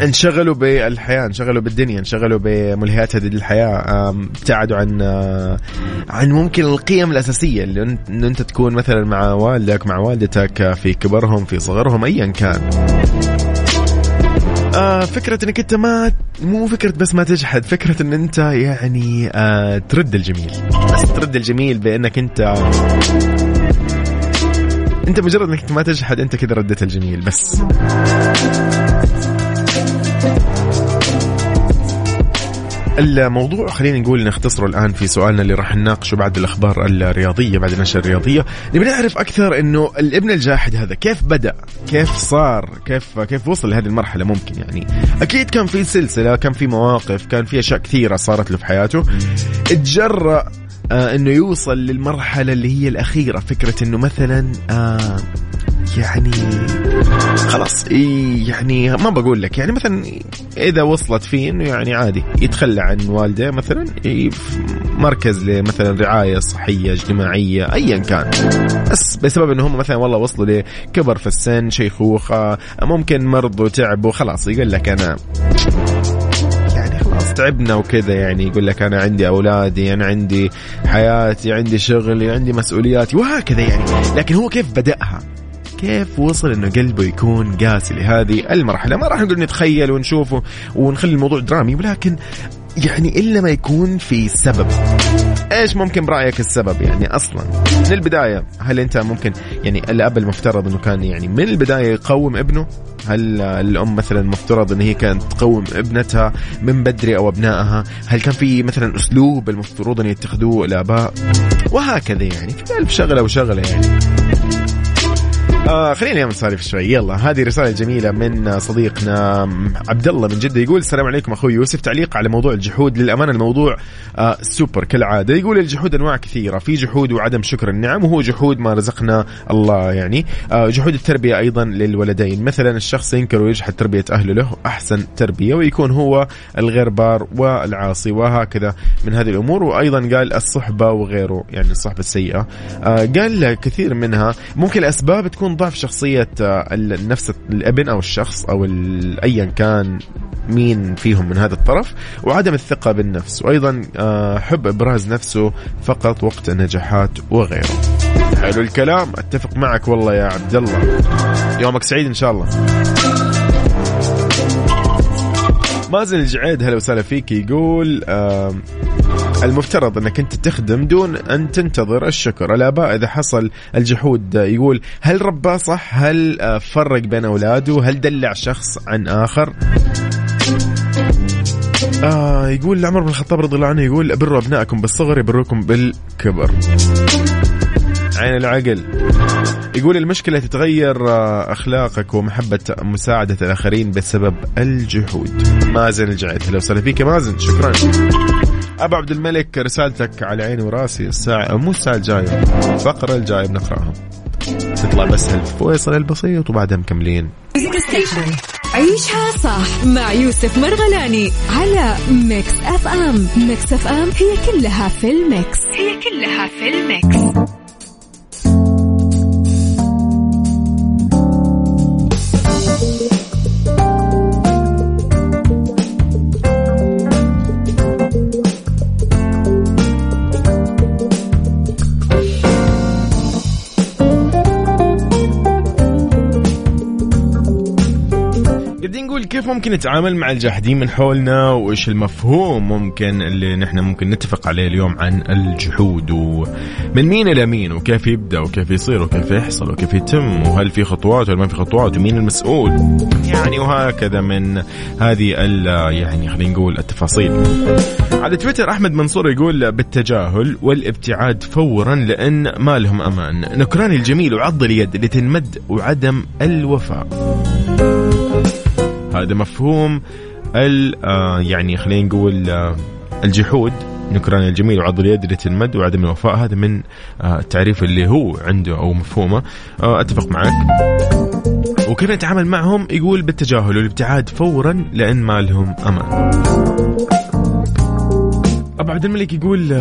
[0.01, 4.09] انشغلوا بالحياة انشغلوا بالدنيا انشغلوا بملهيات هذه الحياة.
[4.09, 5.01] ابتعدوا عن
[6.09, 7.63] عن ممكن القيم الأساسية.
[7.63, 12.69] اللي انه أنت تكون مثلا مع والدك مع والدتك في كبرهم في صغرهم ايا كان.
[14.75, 17.65] آه فكرة إنك أنت ما مو فكرة بس ما تجحد.
[17.65, 20.51] فكرة إن أنت يعني آه ترد الجميل.
[20.93, 22.53] بس ترد الجميل بأنك أنت
[25.09, 27.61] انت مجرد انك ما تجحد انت كذا رديت الجميل بس.
[32.99, 37.99] الموضوع خلينا نقول نختصره الآن في سؤالنا اللي راح نناقشه بعد الأخبار الرياضية بعد النشر
[37.99, 38.45] الرياضية.
[38.75, 41.53] نبي نعرف أكثر إنه الابن الجاحد هذا كيف بدأ؟
[41.87, 44.87] كيف صار؟ كيف كيف وصل لهذه المرحلة ممكن يعني؟
[45.21, 49.03] أكيد كان في سلسلة كان في مواقف كان في أشياء كثيرة صارت له في حياته.
[49.71, 50.51] اتجرأ
[50.91, 53.39] آه إنه يوصل للمرحلة اللي هي الأخيرة.
[53.39, 55.17] فكرة إنه مثلا آه
[55.97, 56.31] يعني
[57.37, 57.91] خلاص
[58.47, 59.57] يعني ما بقول لك.
[59.57, 60.03] يعني مثلا
[60.57, 64.29] إذا وصلت فيه إنه يعني عادي يتخلى عن والده مثلا في
[64.97, 68.31] مركز لمثلا رعاية صحية اجتماعية ايا كان.
[68.91, 74.47] بس بسبب إنه هم مثلا والله وصلوا لكبر في السن شيخوخة ممكن مرض وتعب وخلاص
[74.47, 75.15] يقول لك أنا
[75.57, 75.98] خلاص
[77.39, 80.49] تعبنا وكذا يعني يقول لك أنا عندي أولادي أنا عندي
[80.85, 83.83] حياتي عندي شغلي عندي مسؤولياتي وهكذا يعني.
[84.15, 85.19] لكن هو كيف بدأها؟
[85.77, 90.43] كيف وصل إنه قلبه يكون قاسي لهذه المرحلة؟ ما راح نقول نتخيل ونشوفه
[90.75, 92.15] ونخلي الموضوع درامي ولكن
[92.77, 94.67] يعني إلا ما يكون في سبب.
[95.51, 97.43] إيش ممكن برأيك السبب يعني أصلا؟
[97.85, 102.67] من البداية هل أنت ممكن يعني الأب المفترض إنه كان يعني من البداية يقوم ابنه؟
[103.07, 108.33] هل الأم مثلا مفترض إن هي كانت تقوم ابنتها من بدري أو أبنائها؟ هل كان
[108.33, 111.13] في مثلا أسلوب المفترض إن يتخذوه الاباء
[111.71, 114.18] وهكذا يعني في الف شغلة وشغلة يعني.
[115.67, 116.93] آه خلينا نسولف شوي.
[116.93, 119.49] يلا هذه رسالة جميلة من صديقنا
[119.89, 120.61] عبد الله من جدة.
[120.61, 121.81] يقول السلام عليكم أخوي يوسف.
[121.81, 122.97] تعليق على موضوع الجحود.
[122.97, 123.77] للأمانة الموضوع
[124.17, 125.35] آه سوبر كالعادة.
[125.35, 126.59] يقول الجحود أنواع كثيرة.
[126.59, 130.25] في جحود وعدم شكر النعم وهو جحود ما رزقنا الله يعني.
[130.51, 132.43] آه جحود التربية أيضا للولدين.
[132.43, 138.75] مثلا الشخص ينكر ويجحد تربية أهله له أحسن تربية ويكون هو الغير بار والعاصي وهكذا
[139.05, 139.63] من هذه الأمور.
[139.63, 141.43] وأيضا قال الصحبة وغيره.
[141.49, 142.47] يعني الصحبة السيئة.
[142.83, 146.67] آه قال كثير منها ممكن الأسباب تكون ضعف شخصية آه،
[147.07, 148.65] نفس الابن أو الشخص أو
[149.23, 149.99] أيا كان
[150.49, 156.49] مين فيهم من هذا الطرف وعدم الثقة بالنفس وأيضا آه، حب إبراز نفسه فقط وقت
[156.49, 157.69] النجاحات وغيره.
[158.41, 159.11] حلو الكلام.
[159.17, 161.01] أتفق معك والله يا عبد الله.
[161.59, 162.45] يومك سعيد إن شاء الله.
[165.91, 168.03] مازن الجعيد هلا وسهلا فيك يقول
[169.43, 172.55] المفترض أنك أنت تخدم دون أن تنتظر الشكر.
[172.55, 178.33] الآباء إذا حصل الجحود يقول هل رباه صح؟ هل آه، فرق بين أولاده؟ هل دلع
[178.33, 179.53] شخص عن آخر؟
[182.03, 186.51] آه يقول عمر بن الخطاب رضي الله عنه يقول بروا ابنائكم بالصغر يبروكم بالكبر.
[188.17, 188.83] عين العقل.
[189.75, 195.47] يقول المشكلة تتغير آه، أخلاقك ومحبة مساعدة الآخرين بسبب الجحود.
[195.65, 196.43] مازن الجعيد.
[196.47, 197.71] هلا وسهلا فيك مازن شكرا.
[198.79, 203.93] أبو عبد الملك رسالتك على عيني وراسي الساعة مو الساعة الجاية الفقرة الجاية بنقراها.
[204.75, 207.29] تطلع بس الفويصل البسيط وبعدها مكملين.
[208.73, 215.59] عيشها صح مع يوسف مرغلاني على Mix FM Mix FM هي كلها في ال mix.
[215.67, 217.58] هي كلها في ال mix.
[239.59, 244.99] ممكن نتعامل مع الجاحدين من حولنا وإيش المفهوم ممكن اللي نحن ممكن نتفق عليه اليوم
[244.99, 250.69] عن الجحود ومن مين إلى مين وكيف يبدأ وكيف يصير وكيف يحصل وكيف يتم وهل
[250.69, 252.71] في خطوات ولا ما في خطوات ومين المسؤول.
[253.25, 254.63] يعني وهكذا من
[254.99, 255.29] هذه
[255.89, 257.31] يعني خلينا نقول التفاصيل.
[258.11, 263.59] على تويتر أحمد منصور يقول بالتجاهل والابتعاد فورا لأن ما لهم أمان.
[263.59, 267.07] نكران الجميل وعض اليد لتنمد وعدم الوفاء.
[269.13, 270.01] هذا مفهوم
[270.55, 272.75] ال آه يعني خلينا نقول آه
[273.23, 273.73] الجحود.
[274.11, 276.35] نكران الجميل وعض اليد المد وعدم الوفاء.
[276.35, 276.81] هذا من
[277.21, 279.43] آه التعريف اللي هو عنده أو مفهومه.
[279.79, 280.53] أتفق معك.
[281.89, 286.31] وكيف نتعامل معهم؟ يقول بالتجاهل والابتعاد فورا لأن ما لهم أمان
[288.79, 289.73] أبو عبد الملك يقول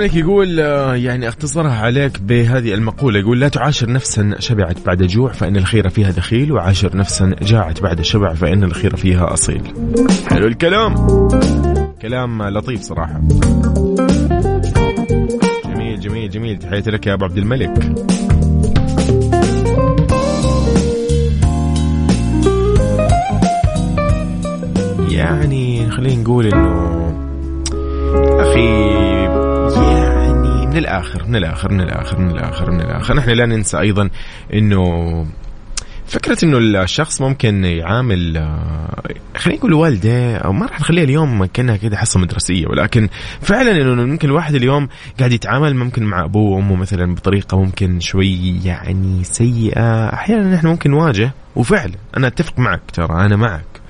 [0.00, 5.02] آه لك يقول آه، يعني اختصرها عليك بهذه المقولة يقول لا تعاشر نفسا شبعت بعد
[5.02, 9.62] جوع فإن الخير فيها دخيل وعاشر نفسا جاعت بعد شبع فإن الخير فيها أصيل.
[10.30, 10.94] حلو الكلام.
[12.02, 13.20] كلام لطيف صراحة.
[15.64, 16.58] جميل جميل جميل.
[16.58, 17.92] تحياتي لك يا أبو عبد الملك.
[25.10, 26.90] يعني خلينا نقول إنه
[28.40, 29.09] أخي
[30.70, 33.14] من الآخر من الآخر من الآخر من الآخر من الآخر.
[33.14, 34.10] نحن لا ننسى أيضا
[34.54, 35.26] إنه
[36.06, 39.02] فكرة إنه الشخص ممكن يعامل آه،
[39.36, 43.08] خلينا نقول والدة أو ما راح نخليها اليوم كأنها كده حصة مدرسية ولكن
[43.40, 48.60] فعلا إنه ممكن الواحد اليوم قاعد يتعامل ممكن مع أبوه وأمه مثلا بطريقة ممكن شوي
[48.64, 50.08] يعني سيئة.
[50.14, 53.80] أحيانا نحن ممكن نواجه وفعلا أنا أتفق معك ترى أنا معك.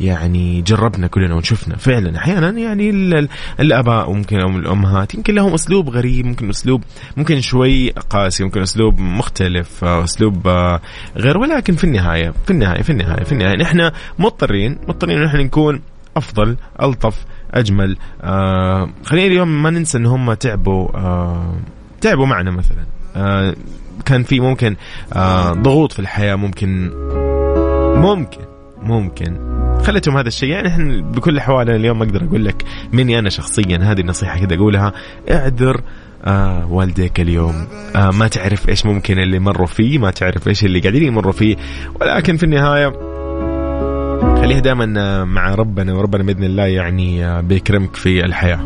[0.00, 1.76] ويعني جربنا كلنا وشفنا.
[1.76, 2.90] فعلا أحيانا يعني
[3.60, 6.82] الأباء وممكن أو الأمهات يمكن لهم أسلوب غريب ممكن أسلوب
[7.16, 10.48] ممكن شوي قاسي ممكن أسلوب مختلف أسلوب
[11.16, 15.42] غير ولكن في النهاية في النهاية في النهاية في النهاية نحن مضطرين مضطرين إن إحنا
[15.42, 15.80] نكون
[16.16, 21.54] أفضل ألطف أجمل آه خلينا اليوم ما ننسى إن هم تعبوا آه
[22.00, 22.84] تعبوا معنا مثلا.
[23.16, 23.54] آه
[24.06, 24.76] كان في ممكن
[25.12, 26.90] آه ضغوط في الحياة ممكن
[27.96, 28.40] ممكن
[28.82, 29.51] ممكن
[29.82, 30.48] خليتهم هذا الشيء.
[30.48, 34.92] يعني إحنا بكل الاحوال اليوم أقدر أقول لك مني أنا شخصيا هذه النصيحة كذا أقولها.
[35.30, 35.80] اعذر
[36.24, 37.66] آه والديك اليوم.
[37.96, 41.56] آه ما تعرف إيش ممكن اللي مروا فيه ما تعرف إيش اللي قاعدين يمروا فيه.
[42.00, 42.92] ولكن في النهاية
[44.42, 48.60] خليها دائما آه، مع ربنا وربنا بإذن الله يعني آه، بيكرمك في الحياة.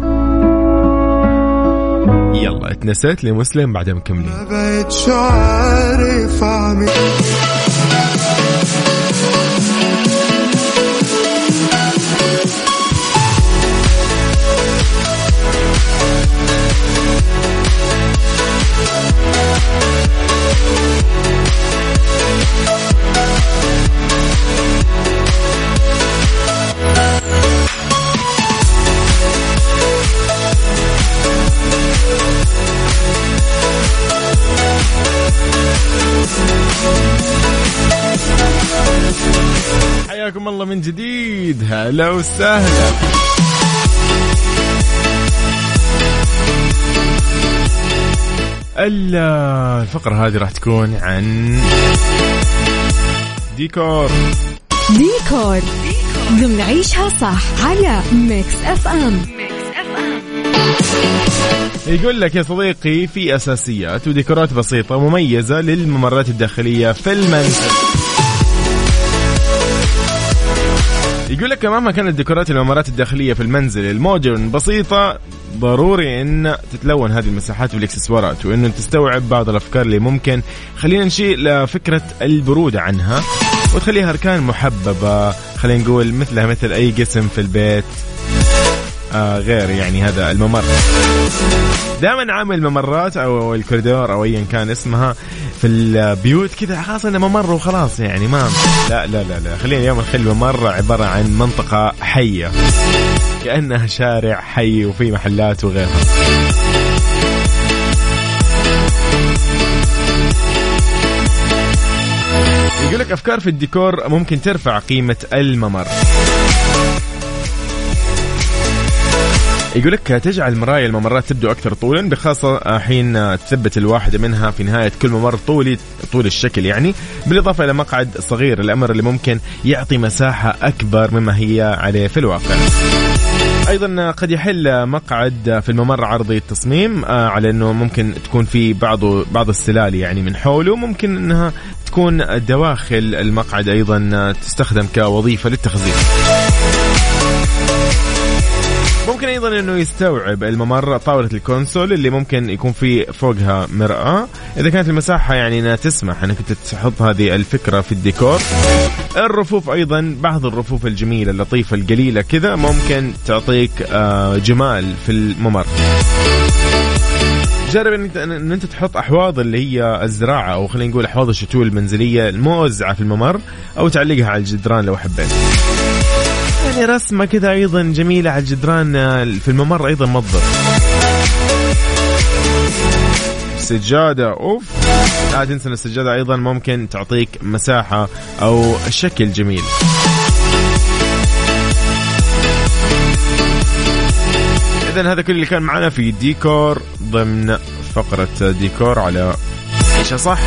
[2.35, 4.33] يلا اتنسيت لمسلم بعدين مكملين.
[40.09, 41.67] حياكم الله من جديد.
[41.71, 42.91] هلا وسهلا.
[48.79, 51.59] الفقرة هذه راح تكون عن
[53.57, 54.11] ديكور.
[54.91, 55.61] ديكور.
[56.31, 59.46] ضمن عيشها صح على Mix FM.
[61.87, 67.71] يقول لك يا صديقي في اساسيات وديكورات بسيطة مميزة للممرات الداخلية في المنزل.
[71.31, 75.19] يقول لك مهما كانت ديكورات الممرات الداخلية في المنزل المودرن بسيطة
[75.59, 80.43] ضروري إن تتلون هذه المساحات بالاكسسوارات وانه تستوعب بعض الأفكار اللي ممكن
[80.77, 83.23] خلينا نشيء لفكرة البروده عنها
[83.75, 87.85] وتخليها أركان محببة خلينا نقول مثلها مثل أي قسم في البيت.
[89.15, 90.65] غير يعني هذا الممر.
[92.03, 95.15] دائما عامل الممرات أو الكوريدور أو ايا كان اسمها
[95.61, 98.49] في البيوت كذا خلاص إنه ممر وخلاص يعني ما
[98.91, 99.57] لا لا لا لا.
[99.57, 102.51] خلينا اليوم نخلي الممر عبارة عن منطقة حية.
[103.45, 106.01] كأنها شارع حي وفي محلات وغيرها.
[112.87, 115.87] يقول لك أفكار في الديكور ممكن ترفع قيمة الممر.
[119.77, 124.93] يقول لك تجعل المرايا الممرات تبدو أكثر طولا بخاصة حين تثبت الواحدة منها في نهاية
[125.03, 125.79] كل ممر طولي
[126.13, 126.95] طول الشكل يعني
[127.27, 132.55] بالإضافة إلى مقعد صغير الأمر اللي ممكن يعطي مساحة أكبر مما هي عليه في الواقع.
[133.69, 139.05] أيضا قد يحل مقعد في الممر عرضي التصميم آه، على إنه ممكن تكون في بعض
[139.33, 141.53] بعض السلال يعني من حوله ممكن إنها
[141.87, 145.95] تكون دواخل المقعد أيضا تستخدم كوظيفة للتخزين.
[149.09, 154.29] ممكن أيضا إنه يستوعب الممر طاولة الكونسول اللي ممكن يكون في فوقها مرآة.
[154.57, 156.37] إذا كانت المساحة يعني إنها تسمح إنك
[156.71, 158.41] تحط هذه الفكرة في الديكور.
[159.17, 165.67] الرفوف أيضا بعض الرفوف الجميلة اللطيفة القليلة كذا ممكن تعطيك آه، جمال في الممر.
[167.73, 171.63] جرب إن انت إن أنت تحط أحواض اللي هي الزراعة أو خلينا نقول أحواض الشتوء
[171.63, 173.41] المنزلية الموزعة في الممر
[173.79, 175.29] أو تعلقها على الجدران لو حبيت.
[176.67, 180.41] يعني رسمة كذا أيضا جميلة على الجدران آه، في الممر أيضا مضر
[183.59, 184.63] سجادة أوف.
[185.33, 188.09] لا تنسى السجادة أيضا ممكن تعطيك مساحة
[188.43, 189.63] أو شكل جميل.
[194.93, 197.57] إذا هذا كل اللي كان معنا في ديكور ضمن
[197.95, 199.35] فقرة ديكور على
[199.99, 200.39] إيش صح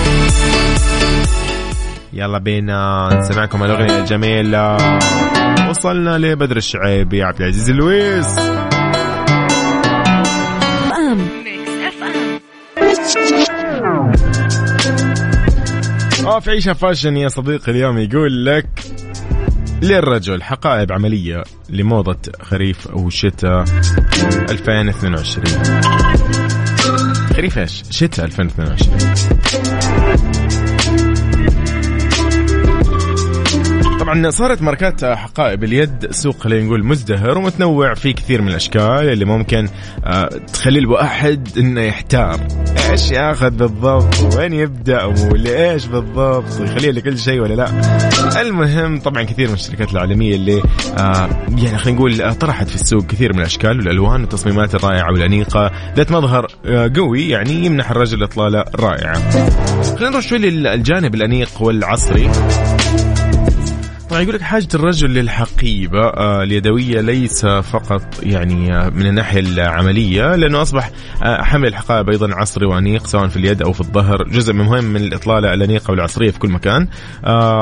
[2.14, 4.78] يلا بينا نسمعكم الأغنية الجميلة.
[5.70, 8.40] وصلنا لبدر الشعيبي عبد العزيز لويس.
[16.40, 17.72] في عيشة فاشن يا صديقي.
[17.72, 18.70] اليوم يقول لك
[19.82, 23.64] للرجل حقائب عملية لموضة خريف أو شتاء
[24.50, 25.46] 2022
[27.36, 29.99] خريف إيش؟ شتاء 2022
[34.10, 39.26] طبعا صارت ماركات حقائب اليد سوق خلينا نقول مزدهر ومتنوع في كثير من الأشكال اللي
[39.26, 39.68] ممكن
[40.06, 42.40] آه، تخلي الواحد إنه يحتار.
[42.92, 47.72] إيش ياخذ بالضبط؟ وين يبدأ؟ ولا إيش بالضبط ويخليه لكل شيء ولا لا؟
[48.42, 50.62] المهم طبعا كثير من الشركات العالمية اللي
[50.98, 55.72] آه، يعني خلينا نقول آه، طرحت في السوق كثير من الأشكال والألوان والتصميمات الرائعة والأنيقة.
[55.96, 56.48] ذات مظهر
[56.96, 59.32] قوي يعني يمنح الرجل إطلالة رائعة.
[59.84, 62.30] خلينا نروح شوي للجانب الأنيق والعصري.
[64.10, 70.36] طبعا يقول لك حاجة الرجل للحقيبة آه، اليدوية ليس فقط يعني آه، من الناحية العملية
[70.36, 70.92] لأنه أصبح
[71.24, 74.24] آه، حمل الحقائب أيضا عصري وأنيق سواء في اليد أو في الظهر.
[74.24, 76.88] جزء مهم من الإطلالة الأنيقة والعصرية في كل مكان.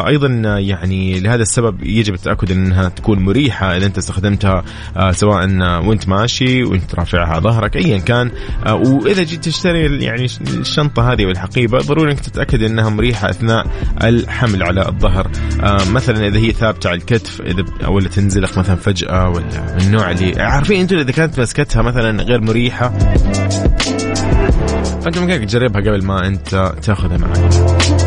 [0.08, 0.28] أيضا
[0.60, 4.64] يعني لهذا السبب يجب التأكد أنها تكون مريحة إذا أنت استخدمتها
[5.12, 5.48] سواء
[5.88, 8.32] وأنت ماشي وأنت رافعها ظهرك أيا كان.
[8.68, 13.68] وإذا جيت تشتري يعني الشنطة هذه والحقيبة ضروري أنك تتأكد أنها مريحة أثناء
[14.04, 15.32] الحمل على الظهر.
[15.92, 20.12] مثلا إذا اذا هي ثابتة على الكتف إذا ولا تنزلق مثلا فجأة ولا من النوع
[20.12, 22.90] اللي عارفين أنتم إذا كانت مسكتها مثلا غير مريحة؟
[25.02, 28.07] فانت ممكن تجربها قبل ما أنت تاخذها معك.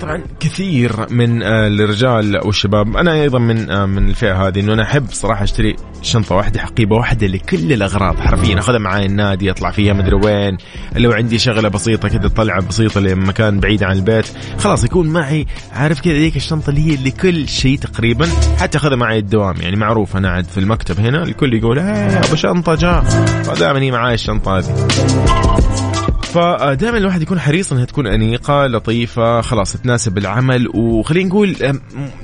[0.00, 2.96] طبعا كثير من آه، الرجال والشباب.
[2.96, 6.96] أنا أيضا من آه، من الفئة هذه إنه أنا أحب صراحة أشتري شنطة واحدة حقيبة
[6.96, 8.58] واحدة لكل الأغراض حرفيا.
[8.58, 10.56] أخذها معي النادي أطلع فيها مدري وين.
[10.96, 14.26] لو عندي شغلة بسيطة كذا طلعة بسيطة لمكان بعيد عن البيت
[14.58, 18.28] خلاص يكون معي عارف كذا ذيك الشنطة اللي هي لكل شيء تقريبا.
[18.58, 22.34] حتى أخذها معي الدوام يعني معروف أنا قاعد في المكتب هنا الكل يقول إيه أبو
[22.36, 23.02] شنطة جاء.
[23.42, 25.89] فدائما هي معي الشنطة هذه.
[26.30, 31.56] فدائما الواحد يكون حريص إنها تكون أنيقة لطيفة خلاص تناسب العمل وخلينا نقول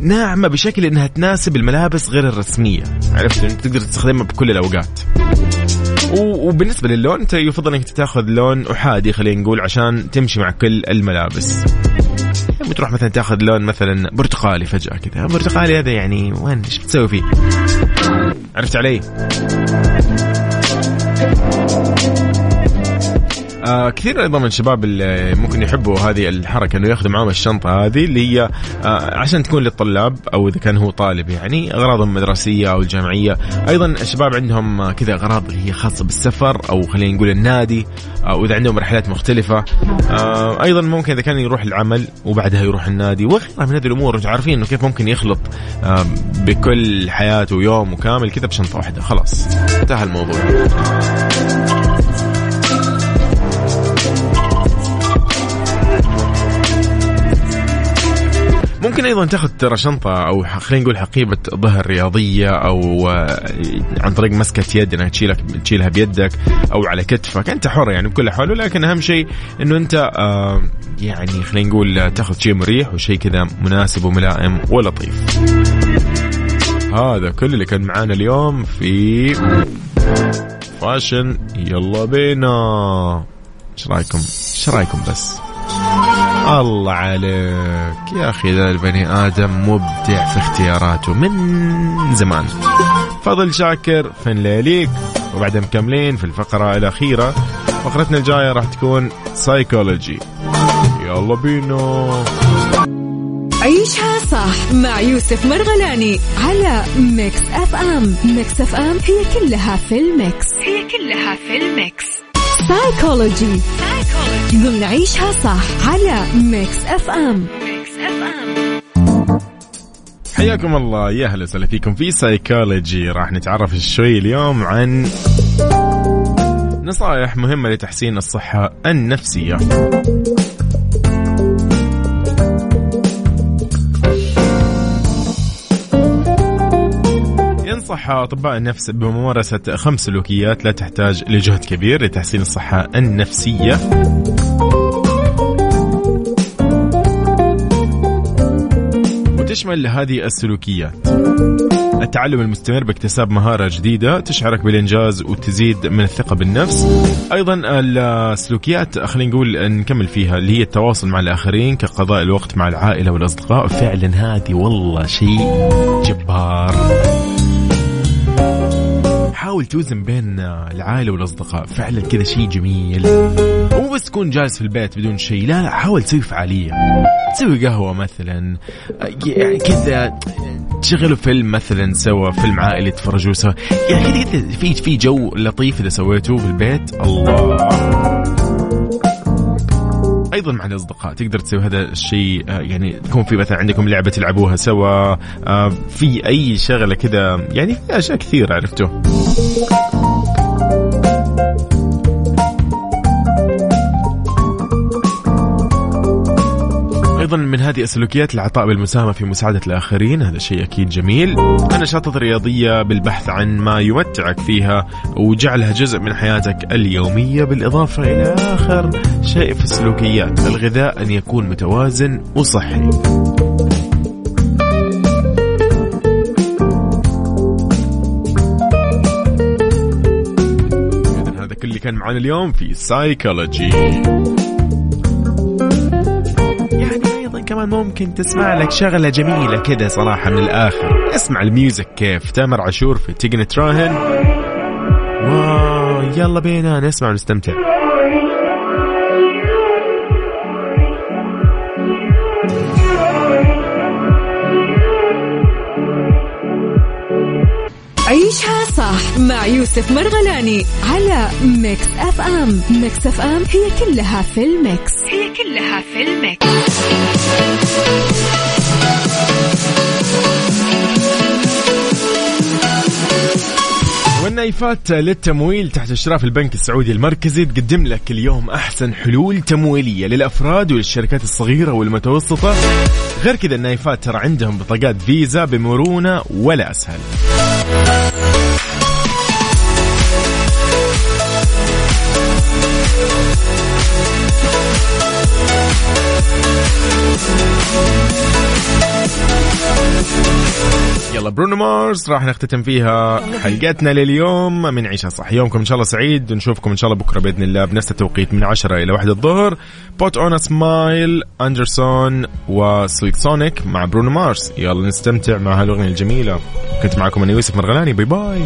[0.01, 2.83] ناعمة بشكل إنها تناسب الملابس غير الرسمية.
[3.13, 5.01] عرفت؟ انك تقدر تستخدمها بكل الأوقات.
[6.19, 11.65] وبالنسبة للون أنت يفضل إنك تاخذ لون أحادي خلينا نقول عشان تمشي مع كل الملابس.
[12.71, 15.27] بتروح مثلا تاخذ لون مثلا برتقالي فجأة كذا.
[15.27, 17.23] برتقالي هذا يعني وين؟ إيش بتسوي فيه؟
[18.57, 19.01] عرفت علي؟
[23.67, 28.05] آه كثير أيضا من الشباب اللي ممكن يحبوا هذه الحركة إنه ياخذوا معاهم الشنطة هذه
[28.05, 28.51] اللي هي
[28.85, 33.37] آه عشان تكون للطلاب أو إذا كان هو طالب يعني أغراضهم المدرسية أو الجامعية.
[33.69, 37.87] أيضا الشباب عندهم كذا أغراض اللي هي خاصة بالسفر أو خلينا نقول النادي
[38.25, 39.65] أو اذا عندهم رحلات مختلفة.
[40.11, 43.25] آه أيضا ممكن إذا كان يروح العمل وبعدها يروح النادي.
[43.25, 45.39] وغيرها من هذه الأمور أنتم عارفين إنه كيف ممكن يخلط
[45.85, 49.01] آه بكل حياته يوم وكامل كذا بشنطة واحدة.
[49.01, 49.47] خلاص
[49.81, 50.37] انتهى الموضوع.
[58.87, 63.53] ممكن أيضا تاخذ ترى شنطة أو خلينا نقول حقيبة ظهر رياضية أو آه،
[64.01, 66.33] عن طريق مسكة يد انك تشيلك تشيلها بيدك
[66.73, 67.51] أو على كتفك.
[67.51, 69.27] أنت حر يعني بكل حال ولكن أهم شيء
[69.61, 70.11] إنه أنت
[71.01, 75.39] يعني خلينا نقول تاخذ شيء مريح وشيء كذا مناسب وملائم ولطيف.
[76.95, 79.35] هذا كل اللي كان معانا اليوم في
[80.81, 81.39] فاشن.
[81.57, 83.25] يلا بينا.
[83.79, 85.39] إيش رأيكم؟ إيش رأيكم بس؟
[86.49, 88.13] الله عليك.
[88.17, 92.45] يا أخي ذا البني آدم مبدع في اختياراته من زمان.
[93.23, 94.91] فضل شاكر فين ليليك
[95.37, 97.31] وبعدين مكملين في الفقرة الأخيرة.
[97.85, 100.19] فقرتنا الجاية راح تكون سايكولوجي
[101.07, 102.25] يلا بينا.
[103.63, 110.53] عيشها صح مع يوسف مرغلاني على Mix FM Mix FM هي كلها في ال mix.
[110.53, 112.26] هي كلها في ال mix.
[112.69, 113.61] سايكولوجي
[114.55, 117.47] ضمن عيشها صح على Mix FM
[120.35, 121.11] حياكم الله.
[121.11, 125.09] يا أهلا وسهلا فيكم في سايكولوجي راح نتعرف شوي اليوم عن
[126.83, 129.59] نصائح مهمة لتحسين الصحة النفسية.
[137.87, 143.79] ينصح أطباء النفس بممارسة خمس سلوكيات لا تحتاج لجهد كبير لتحسين الصحة النفسية.
[149.39, 151.09] وتشمل هذه السلوكيات.
[152.03, 156.87] التعلم المستمر باكتساب مهارة جديدة تشعرك بالإنجاز وتزيد من الثقة بالنفس.
[157.33, 163.11] أيضا السلوكيات خلينا نقول نكمل فيها اللي هي التواصل مع الآخرين كقضاء الوقت مع العائلة
[163.11, 163.67] والأصدقاء.
[163.67, 165.39] فعلا هذه والله شيء
[166.05, 166.75] جبار.
[169.57, 171.67] حاول توزن بين العائلة والأصدقاء.
[171.67, 173.03] فعلا كذا شيء جميل.
[173.73, 175.47] مو بس تكون جالس في البيت بدون شيء.
[175.47, 176.71] لا لا حاول تسوي فعالية.
[177.35, 178.57] تسوي قهوة مثلا.
[179.27, 180.19] يعني كذا
[180.83, 183.53] تشغلوا فيلم مثلا سوا فيلم عائلي تفرجوا سوا.
[183.91, 186.95] يعني كذا في في جو لطيف إذا سويتوه في البيت.
[186.95, 188.16] الله.
[190.37, 194.57] أيضا مع الأصدقاء تقدر تسوي هذا الشيء آه، يعني تكون في مثلا عندكم لعبة تلعبوها
[194.57, 195.17] سوا
[195.47, 198.89] آه، في أي شغلة كذا يعني في أشياء كثيرة عرفتوا؟
[207.27, 211.41] أيضا من هذه السلوكيات العطاء بالمساهمة في مساعدة الآخرين هذا شيء أكيد جميل.
[211.75, 218.91] النشاطات الرياضية بالبحث عن ما يمتعك فيها وجعلها جزء من حياتك اليومية بالإضافة إلى آخر
[219.23, 222.91] شيء في السلوكيات الغذاء أن يكون متوازن وصحي.
[231.39, 233.71] هذا كل اللي كان معنا اليوم في سايكولوجي
[237.57, 239.61] كمان ممكن تسمع لك شغلة جميلة.
[239.61, 241.15] كده صراحة من الآخر.
[241.15, 242.31] اسمع ال music كيف.
[242.31, 243.97] تامر عاشور في تيجي نتراهن.
[245.25, 247.53] wow يلا بينا نسمع ونستمتع.
[258.09, 262.61] عيشها صح مع يوسف مرغلاني على Mix FM.
[262.83, 264.93] Mix FM هي كلها في ال mix.
[265.09, 266.47] هي كلها في الميكس.
[274.25, 281.23] والنايفات للتمويل تحت اشراف البنك السعودي المركزي تقدم لك اليوم أحسن حلول تمويلية للأفراد وللشركات
[281.23, 282.55] الصغيرة والمتوسطة.
[283.25, 286.99] غير كذا النايفات ترى عندهم بطاقات فيزا بمرونة ولا أسهل.
[301.15, 305.33] يلا برونو مارس راح نختتم فيها حلقتنا لليوم من عيشها صح.
[305.33, 306.33] يومكم إن شاء الله سعيد.
[306.33, 309.57] نشوفكم إن شاء الله بكرة بإذن الله بنفس التوقيت من 10 إلى 1 الظهر.
[309.99, 315.89] Put On a Smile Anderson و Silk Sonic مع برونو مارس يلا نستمتع مع هالأغنية
[315.89, 316.41] الجميلة.
[316.83, 317.93] كنت معكم أنا يوسف مرغلاني.
[317.93, 318.43] bye bye